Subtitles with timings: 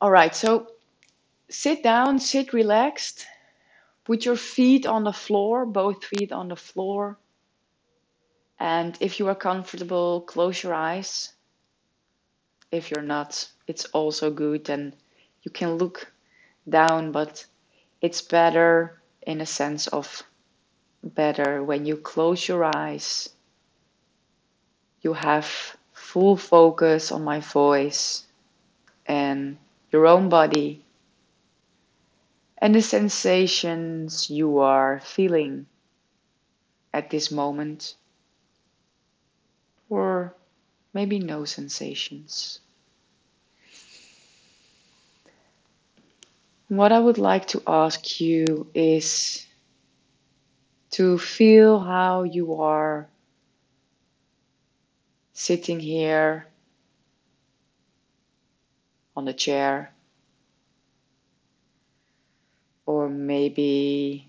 [0.00, 0.66] All right, so
[1.50, 3.26] sit down, sit relaxed.
[4.04, 7.18] Put your feet on the floor, both feet on the floor.
[8.58, 11.34] And if you are comfortable, close your eyes.
[12.72, 14.70] If you're not, it's also good.
[14.70, 14.96] And
[15.42, 16.10] you can look
[16.68, 17.44] down, but
[18.00, 20.22] it's better in a sense of
[21.02, 23.28] better when you close your eyes.
[25.02, 28.26] You have full focus on my voice
[29.06, 29.58] and
[29.90, 30.84] your own body
[32.58, 35.66] and the sensations you are feeling
[36.92, 37.94] at this moment,
[39.88, 40.34] or
[40.92, 42.58] maybe no sensations.
[46.68, 49.46] What I would like to ask you is
[50.90, 53.08] to feel how you are
[55.32, 56.46] sitting here
[59.20, 59.92] on the chair,
[62.86, 64.26] or maybe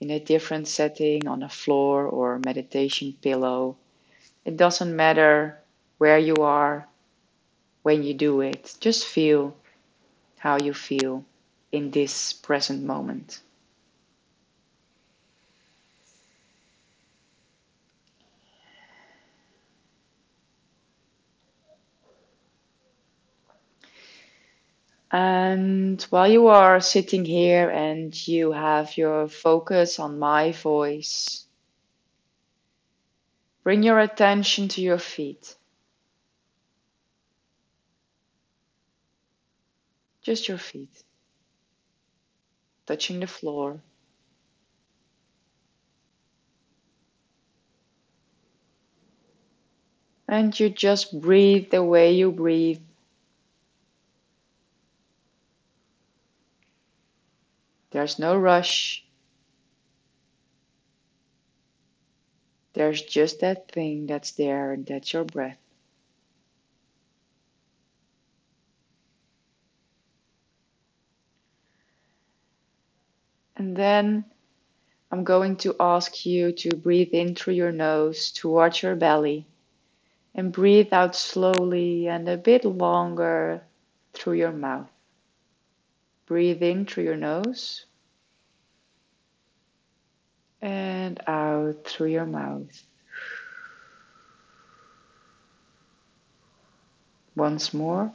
[0.00, 3.76] in a different setting on a floor or meditation pillow.
[4.46, 5.60] It doesn't matter
[5.98, 6.88] where you are
[7.82, 9.54] when you do it, just feel
[10.38, 11.26] how you feel
[11.70, 13.40] in this present moment.
[25.12, 31.46] And while you are sitting here and you have your focus on my voice,
[33.64, 35.56] bring your attention to your feet.
[40.22, 41.02] Just your feet,
[42.86, 43.80] touching the floor.
[50.28, 52.80] And you just breathe the way you breathe.
[57.90, 59.04] There's no rush.
[62.72, 65.58] There's just that thing that's there, and that's your breath.
[73.56, 74.24] And then
[75.10, 79.46] I'm going to ask you to breathe in through your nose towards your belly
[80.34, 83.62] and breathe out slowly and a bit longer
[84.14, 84.88] through your mouth.
[86.30, 87.86] Breathe in through your nose
[90.62, 92.84] and out through your mouth.
[97.34, 98.12] Once more.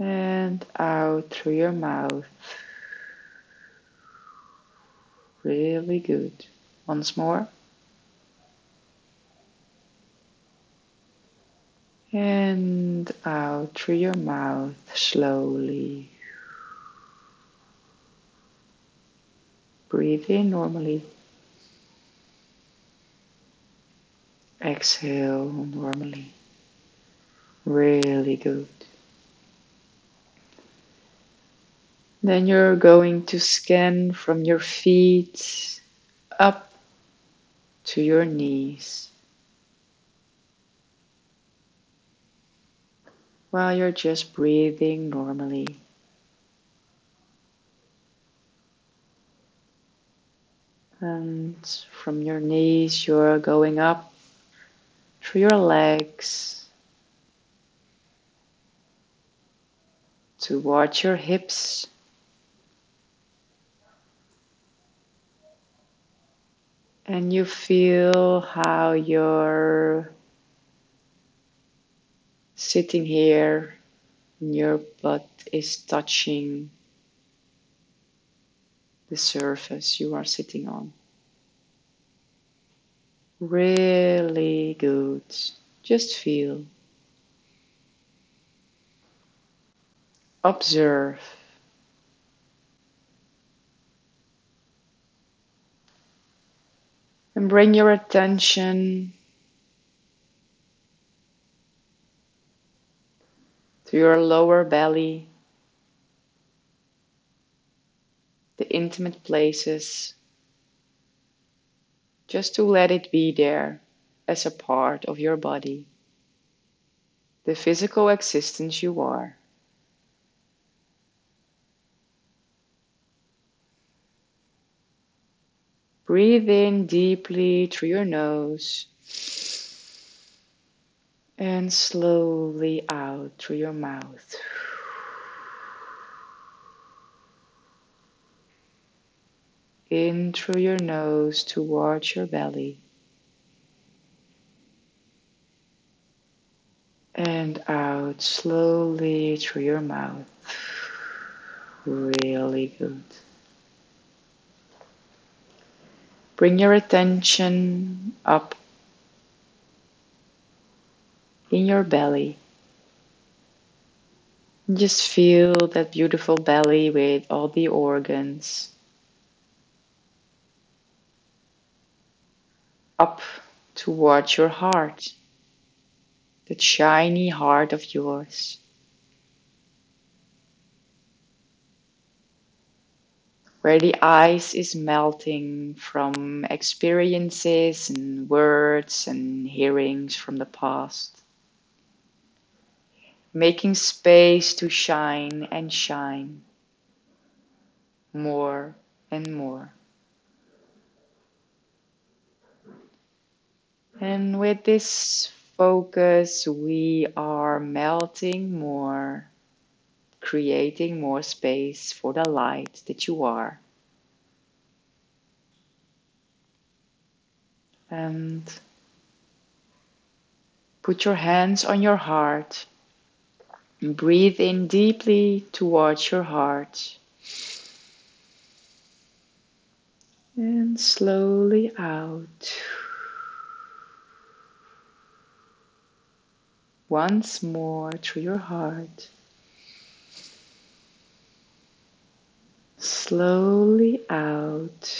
[0.00, 2.26] And out through your mouth.
[5.44, 6.32] Really good.
[6.88, 7.46] Once more.
[12.12, 16.10] And out through your mouth slowly.
[19.88, 21.04] Breathe in normally.
[24.60, 26.32] Exhale normally.
[27.64, 28.68] Really good.
[32.22, 35.80] Then you're going to scan from your feet
[36.40, 36.72] up
[37.84, 39.10] to your knees.
[43.54, 45.78] While you're just breathing normally.
[50.98, 51.54] And
[51.92, 54.12] from your knees, you're going up
[55.22, 56.68] through your legs
[60.40, 61.86] towards your hips.
[67.06, 70.10] And you feel how you're
[72.74, 73.72] sitting here
[74.40, 76.68] and your butt is touching
[79.08, 80.92] the surface you are sitting on.
[83.38, 85.22] Really good.
[85.84, 86.64] Just feel.
[90.42, 91.20] Observe.
[97.36, 99.12] And bring your attention
[103.94, 105.28] your lower belly,
[108.56, 110.14] the intimate places,
[112.26, 113.80] just to let it be there
[114.26, 115.86] as a part of your body,
[117.44, 119.36] the physical existence you are.
[126.04, 128.86] Breathe in deeply through your nose.
[131.36, 134.36] And slowly out through your mouth.
[139.90, 142.78] In through your nose towards your belly.
[147.14, 150.26] And out slowly through your mouth.
[151.84, 153.02] Really good.
[156.36, 158.54] Bring your attention up
[161.54, 162.36] in your belly.
[164.72, 168.72] Just feel that beautiful belly with all the organs.
[172.98, 173.20] Up
[173.76, 175.12] towards your heart,
[176.46, 178.58] that shiny heart of yours.
[183.60, 191.23] Where the ice is melting from experiences and words and hearings from the past.
[193.34, 196.42] Making space to shine and shine
[198.14, 198.76] more
[199.10, 199.72] and more.
[204.00, 209.28] And with this focus, we are melting more,
[210.20, 213.60] creating more space for the light that you are.
[217.90, 218.42] And
[220.82, 222.66] put your hands on your heart.
[223.84, 226.96] And breathe in deeply towards your heart.
[230.36, 232.62] And slowly out.
[236.88, 239.10] Once more through your heart.
[242.78, 244.94] Slowly out.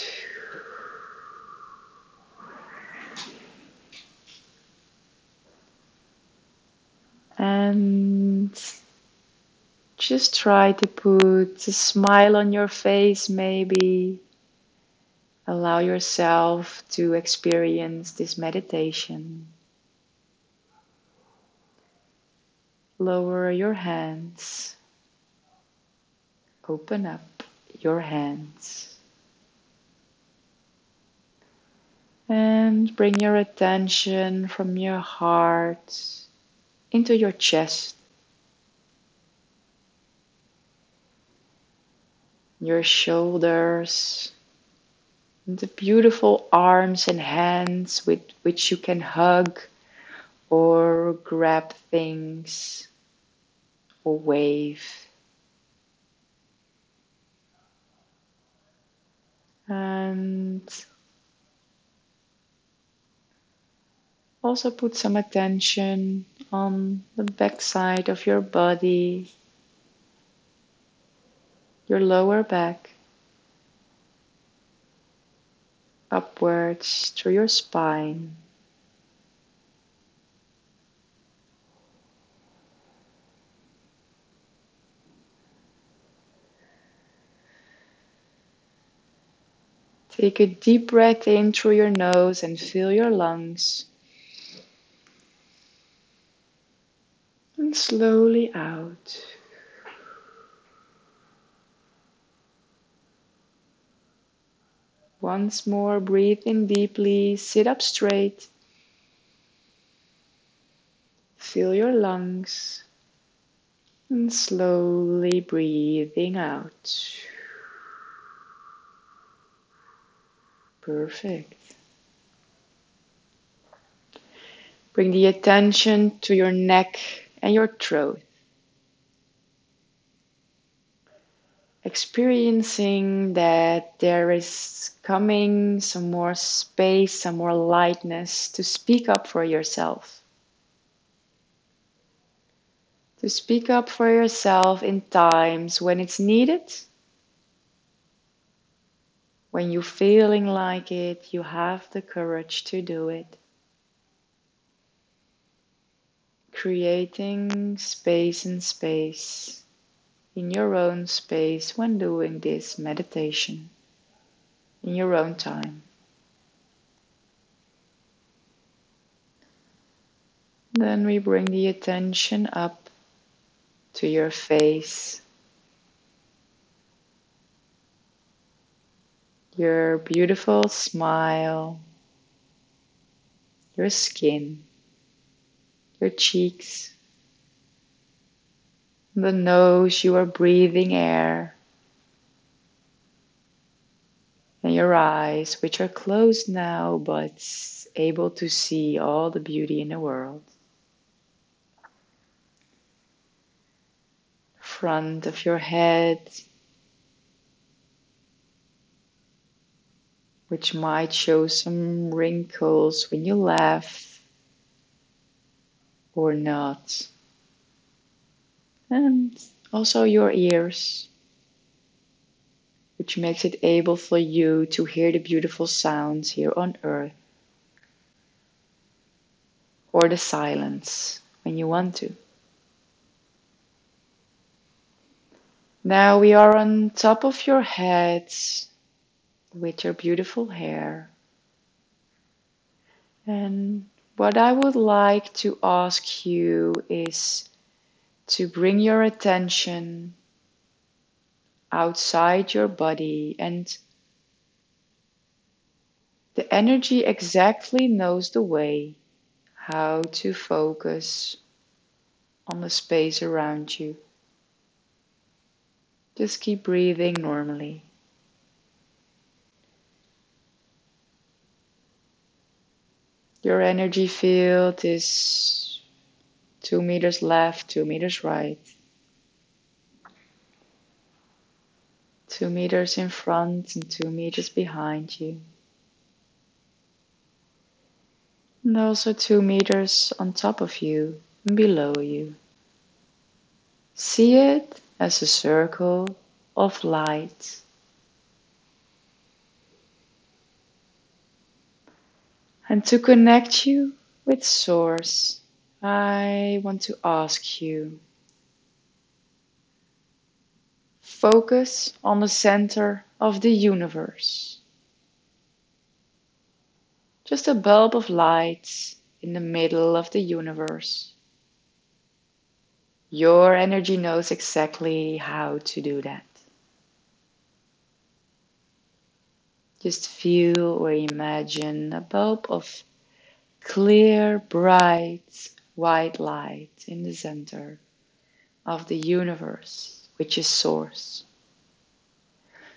[7.39, 8.34] And
[9.97, 14.19] just try to put a smile on your face, maybe.
[15.47, 19.47] Allow yourself to experience this meditation.
[22.97, 24.75] Lower your hands.
[26.67, 27.43] Open up
[27.79, 28.97] your hands.
[32.27, 36.01] And bring your attention from your heart
[36.91, 37.95] into your chest,
[42.59, 44.31] your shoulders,
[45.47, 49.59] the beautiful arms and hands with which you can hug
[50.49, 52.87] or grab things
[54.03, 54.83] or wave.
[59.67, 60.69] And
[64.43, 69.31] also put some attention on the back side of your body,
[71.87, 72.91] your lower back,
[76.11, 78.35] upwards through your spine.
[90.09, 93.85] Take a deep breath in through your nose and fill your lungs.
[97.57, 99.19] And slowly out.
[105.25, 108.47] Once more, breathe in deeply, sit up straight.
[111.35, 112.83] Fill your lungs
[114.07, 116.93] and slowly breathing out.
[120.81, 121.55] Perfect.
[124.93, 126.99] Bring the attention to your neck
[127.41, 128.21] and your throat.
[131.85, 139.43] Experiencing that there is coming some more space, some more lightness to speak up for
[139.43, 140.21] yourself.
[143.19, 146.73] To speak up for yourself in times when it's needed.
[149.51, 153.37] When you're feeling like it, you have the courage to do it.
[156.55, 159.64] creating space and space
[160.35, 163.69] in your own space when doing this meditation
[164.83, 165.81] in your own time.
[170.73, 172.89] Then we bring the attention up
[173.93, 175.21] to your face,
[179.55, 181.79] your beautiful smile,
[183.77, 184.63] your skin.
[186.01, 186.94] your cheeks,
[189.15, 191.55] the nose, you are breathing air,
[194.61, 197.41] and your eyes, which are closed now but
[197.95, 200.43] able to see all the beauty in the world.
[204.59, 206.29] Front of your head,
[210.49, 214.21] which might show some wrinkles when you laugh
[216.13, 217.07] or not.
[218.89, 219.37] And
[219.73, 221.09] also your ears,
[222.97, 227.13] which makes it able for you to hear the beautiful sounds here on earth
[229.91, 232.13] or the silence when you want to.
[235.83, 238.33] Now we are on top of your head
[239.53, 241.09] with your beautiful hair.
[243.25, 243.87] And
[244.17, 247.47] what I would like to ask you is
[248.27, 250.13] to bring your attention
[251.71, 253.77] outside your body and
[256.35, 258.95] the energy exactly knows the way
[259.53, 261.37] how to focus
[262.47, 263.97] on the space around you.
[266.15, 267.83] Just keep breathing normally.
[273.41, 275.64] Your energy field is
[276.65, 278.57] two meters left, two meters right,
[282.27, 285.39] two meters in front, and two meters behind you.
[288.63, 292.33] And also two meters on top of you and below you.
[293.93, 296.07] See it as a circle
[296.57, 297.61] of light.
[302.67, 303.93] And to connect you
[304.25, 305.41] with Source,
[305.85, 307.99] I want to ask you
[310.99, 314.61] focus on the center of the universe.
[317.23, 321.13] Just a bulb of light in the middle of the universe.
[323.11, 326.25] Your energy knows exactly how to do that.
[329.81, 332.83] Just feel or imagine a bulb of
[333.61, 337.79] clear, bright, white light in the center
[338.65, 341.25] of the universe, which is Source.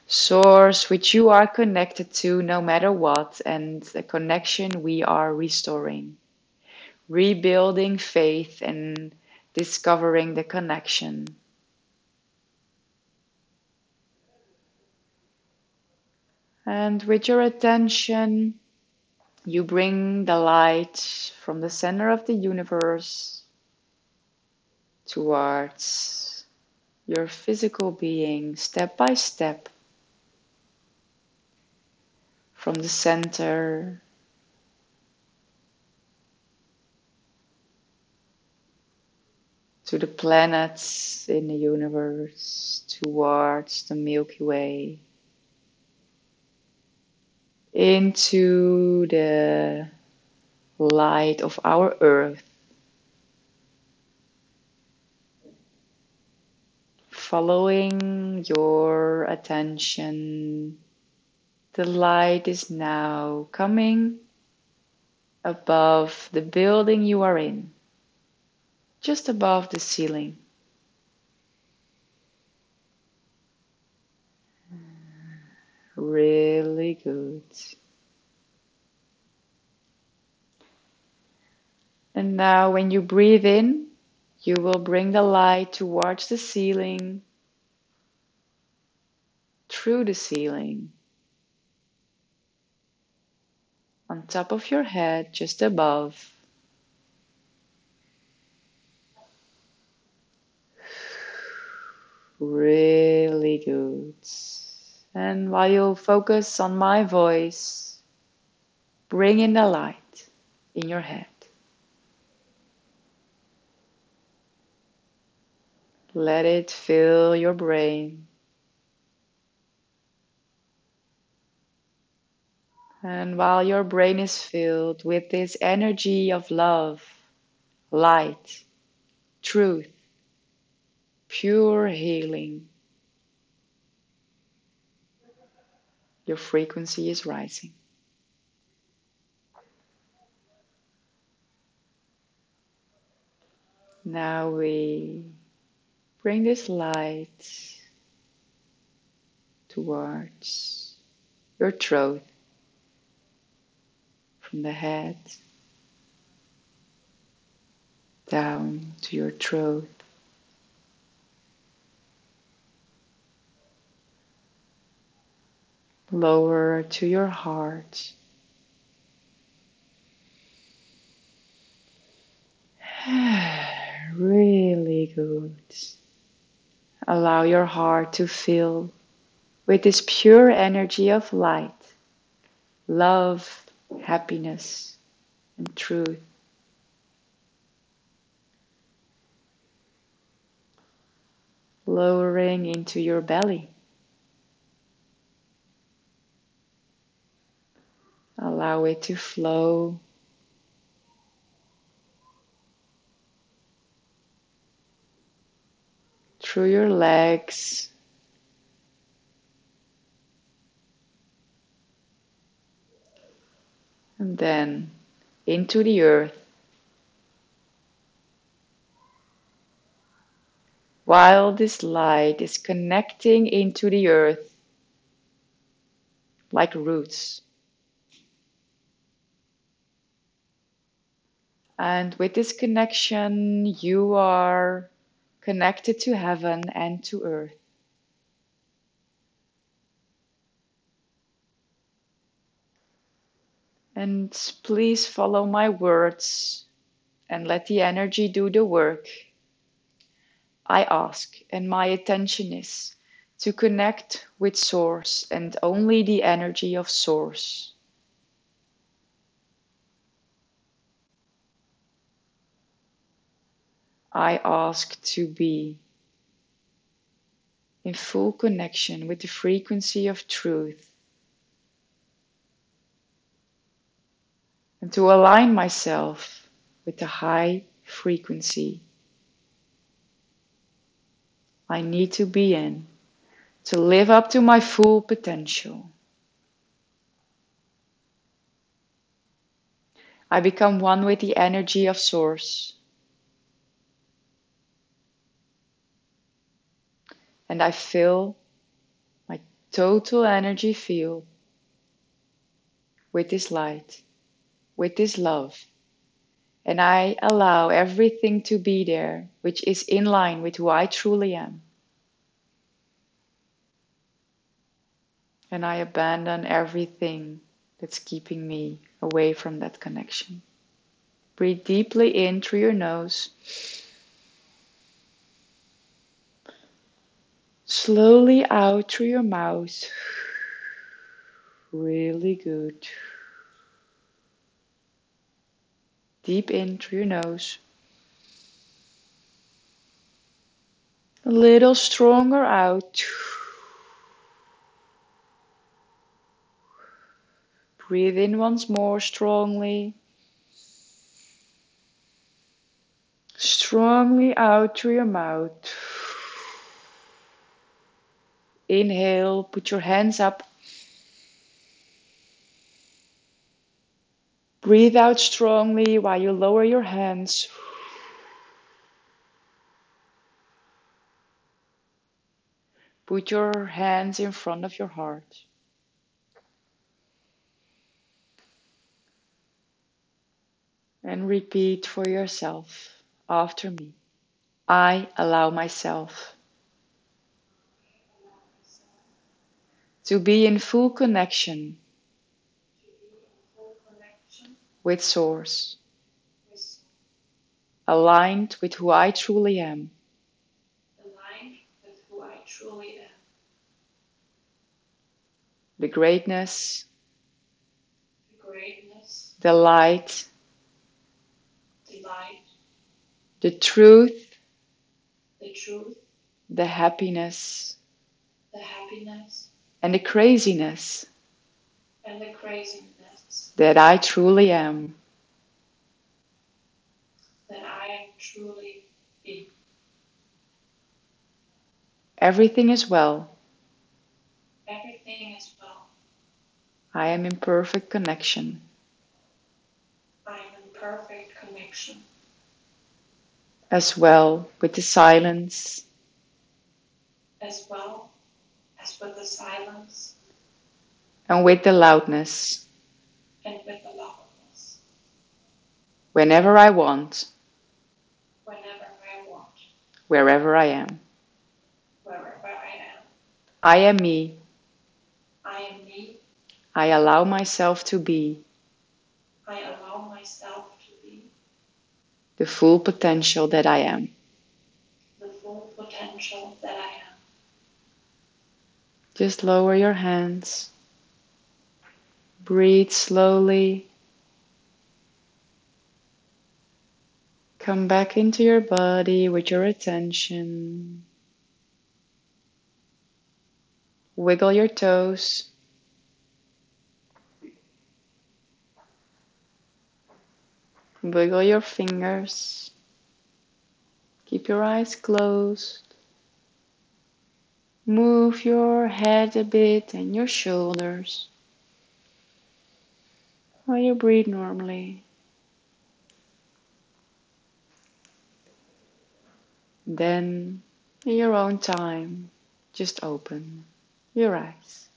[0.06, 6.16] Source, which you are connected to no matter what, and the connection we are restoring,
[7.08, 9.14] rebuilding faith and
[9.54, 11.26] discovering the connection.
[16.64, 18.54] And with your attention,
[19.48, 23.44] you bring the light from the center of the universe
[25.06, 26.44] towards
[27.06, 29.70] your physical being step by step.
[32.52, 34.02] From the center
[39.86, 44.98] to the planets in the universe, towards the Milky Way,
[47.78, 49.88] into the
[50.78, 52.42] light of our earth.
[57.08, 60.76] Following your attention,
[61.74, 64.18] the light is now coming
[65.44, 67.70] above the building you are in,
[69.00, 70.36] just above the ceiling.
[75.98, 77.42] Really good.
[82.14, 83.88] And now, when you breathe in,
[84.42, 87.22] you will bring the light towards the ceiling,
[89.68, 90.92] through the ceiling,
[94.10, 96.32] on top of your head, just above.
[102.40, 104.14] Really good.
[105.18, 108.00] And while you focus on my voice,
[109.08, 110.28] bring in the light
[110.76, 111.26] in your head.
[116.14, 118.28] Let it fill your brain.
[123.02, 127.02] And while your brain is filled with this energy of love,
[127.90, 128.62] light,
[129.42, 129.90] truth,
[131.26, 132.68] pure healing,
[136.28, 137.72] your frequency is rising.
[144.04, 145.24] Now we
[146.22, 147.78] bring this light
[149.68, 150.94] towards
[151.58, 152.22] your throat
[154.40, 155.16] from the head
[158.28, 159.97] down to your throat.
[166.10, 168.12] Lower to your heart.
[174.14, 175.54] really good.
[177.06, 178.90] Allow your heart to fill
[179.66, 181.74] with this pure energy of light,
[182.86, 183.66] love,
[184.02, 184.96] happiness,
[185.58, 186.20] and truth.
[191.86, 193.70] Lowering into your belly.
[198.40, 199.98] Allow it to flow
[206.40, 207.90] through your legs.
[214.18, 214.90] And then
[215.46, 216.36] into the earth.
[221.04, 224.54] While this light is connecting into the earth
[226.52, 227.42] like roots.
[231.78, 234.90] And with this connection, you are
[235.40, 237.54] connected to heaven and to earth.
[243.94, 244.30] And
[244.62, 246.66] please follow my words
[247.28, 249.06] and let the energy do the work.
[250.66, 252.96] I ask, and my attention is
[253.38, 257.74] to connect with Source and only the energy of Source.
[264.18, 265.78] I ask to be
[267.84, 270.90] in full connection with the frequency of truth
[274.82, 276.50] and to align myself
[276.84, 278.82] with the high frequency
[281.68, 282.88] I need to be in
[283.66, 285.90] to live up to my full potential.
[290.28, 292.77] I become one with the energy of Source.
[297.48, 298.36] And I fill
[299.28, 299.40] my
[299.72, 301.26] total energy field
[303.12, 304.02] with this light,
[304.76, 305.66] with this love.
[306.64, 311.34] And I allow everything to be there which is in line with who I truly
[311.34, 311.62] am.
[315.50, 317.40] And I abandon everything
[317.78, 320.42] that's keeping me away from that connection.
[321.36, 323.30] Breathe deeply in through your nose.
[327.70, 329.84] Slowly out through your mouth.
[331.70, 332.88] Really good.
[336.22, 337.58] Deep in through your nose.
[341.26, 343.04] A little stronger out.
[347.86, 349.92] Breathe in once more strongly.
[353.36, 355.52] Strongly out through your mouth.
[358.68, 360.42] Inhale, put your hands up.
[364.60, 367.48] Breathe out strongly while you lower your hands.
[373.06, 375.44] Put your hands in front of your heart.
[381.02, 383.94] And repeat for yourself after me.
[384.68, 386.34] I allow myself
[390.08, 391.76] to be in full connection
[394.82, 395.76] with Source,
[397.86, 399.90] aligned with who I truly am.
[405.78, 406.86] The greatness,
[409.40, 410.26] the light,
[413.42, 414.38] the truth,
[416.48, 417.76] the happiness,
[419.82, 421.06] and the craziness
[422.04, 424.94] and the craziness that I truly am.
[427.50, 428.84] That I truly
[429.26, 429.46] am.
[432.18, 433.30] Everything is well.
[434.68, 435.86] Everything is well.
[436.94, 438.60] I am in perfect connection.
[440.26, 442.02] I am in perfect connection.
[443.70, 445.84] As well with the silence.
[447.40, 448.07] as well
[449.00, 450.14] with the silence
[451.28, 452.66] and with the loudness
[453.44, 454.78] and with the loudness
[456.12, 457.26] whenever I want,
[458.44, 459.46] whenever I want,
[460.08, 461.00] wherever I am.
[462.04, 463.02] wherever I am.
[463.62, 464.34] I am me.
[465.44, 466.16] I am me.
[466.74, 468.44] I allow myself to be
[469.46, 471.24] I allow myself to be
[472.36, 474.10] the full potential that I am.
[475.20, 477.14] the full potential that I am.
[479.18, 480.70] Just lower your hands.
[482.44, 483.88] Breathe slowly.
[487.58, 491.02] Come back into your body with your attention.
[494.14, 495.50] Wiggle your toes.
[501.02, 502.70] Wiggle your fingers.
[504.26, 505.87] Keep your eyes closed.
[507.88, 511.26] Move your head a bit and your shoulders
[513.64, 515.02] while you breathe normally.
[519.86, 520.62] Then,
[521.06, 522.30] in your own time,
[522.74, 523.64] just open
[524.12, 524.90] your eyes.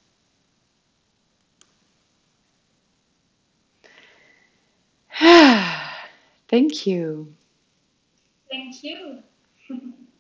[6.50, 7.34] Thank you.
[8.50, 9.20] Thank you.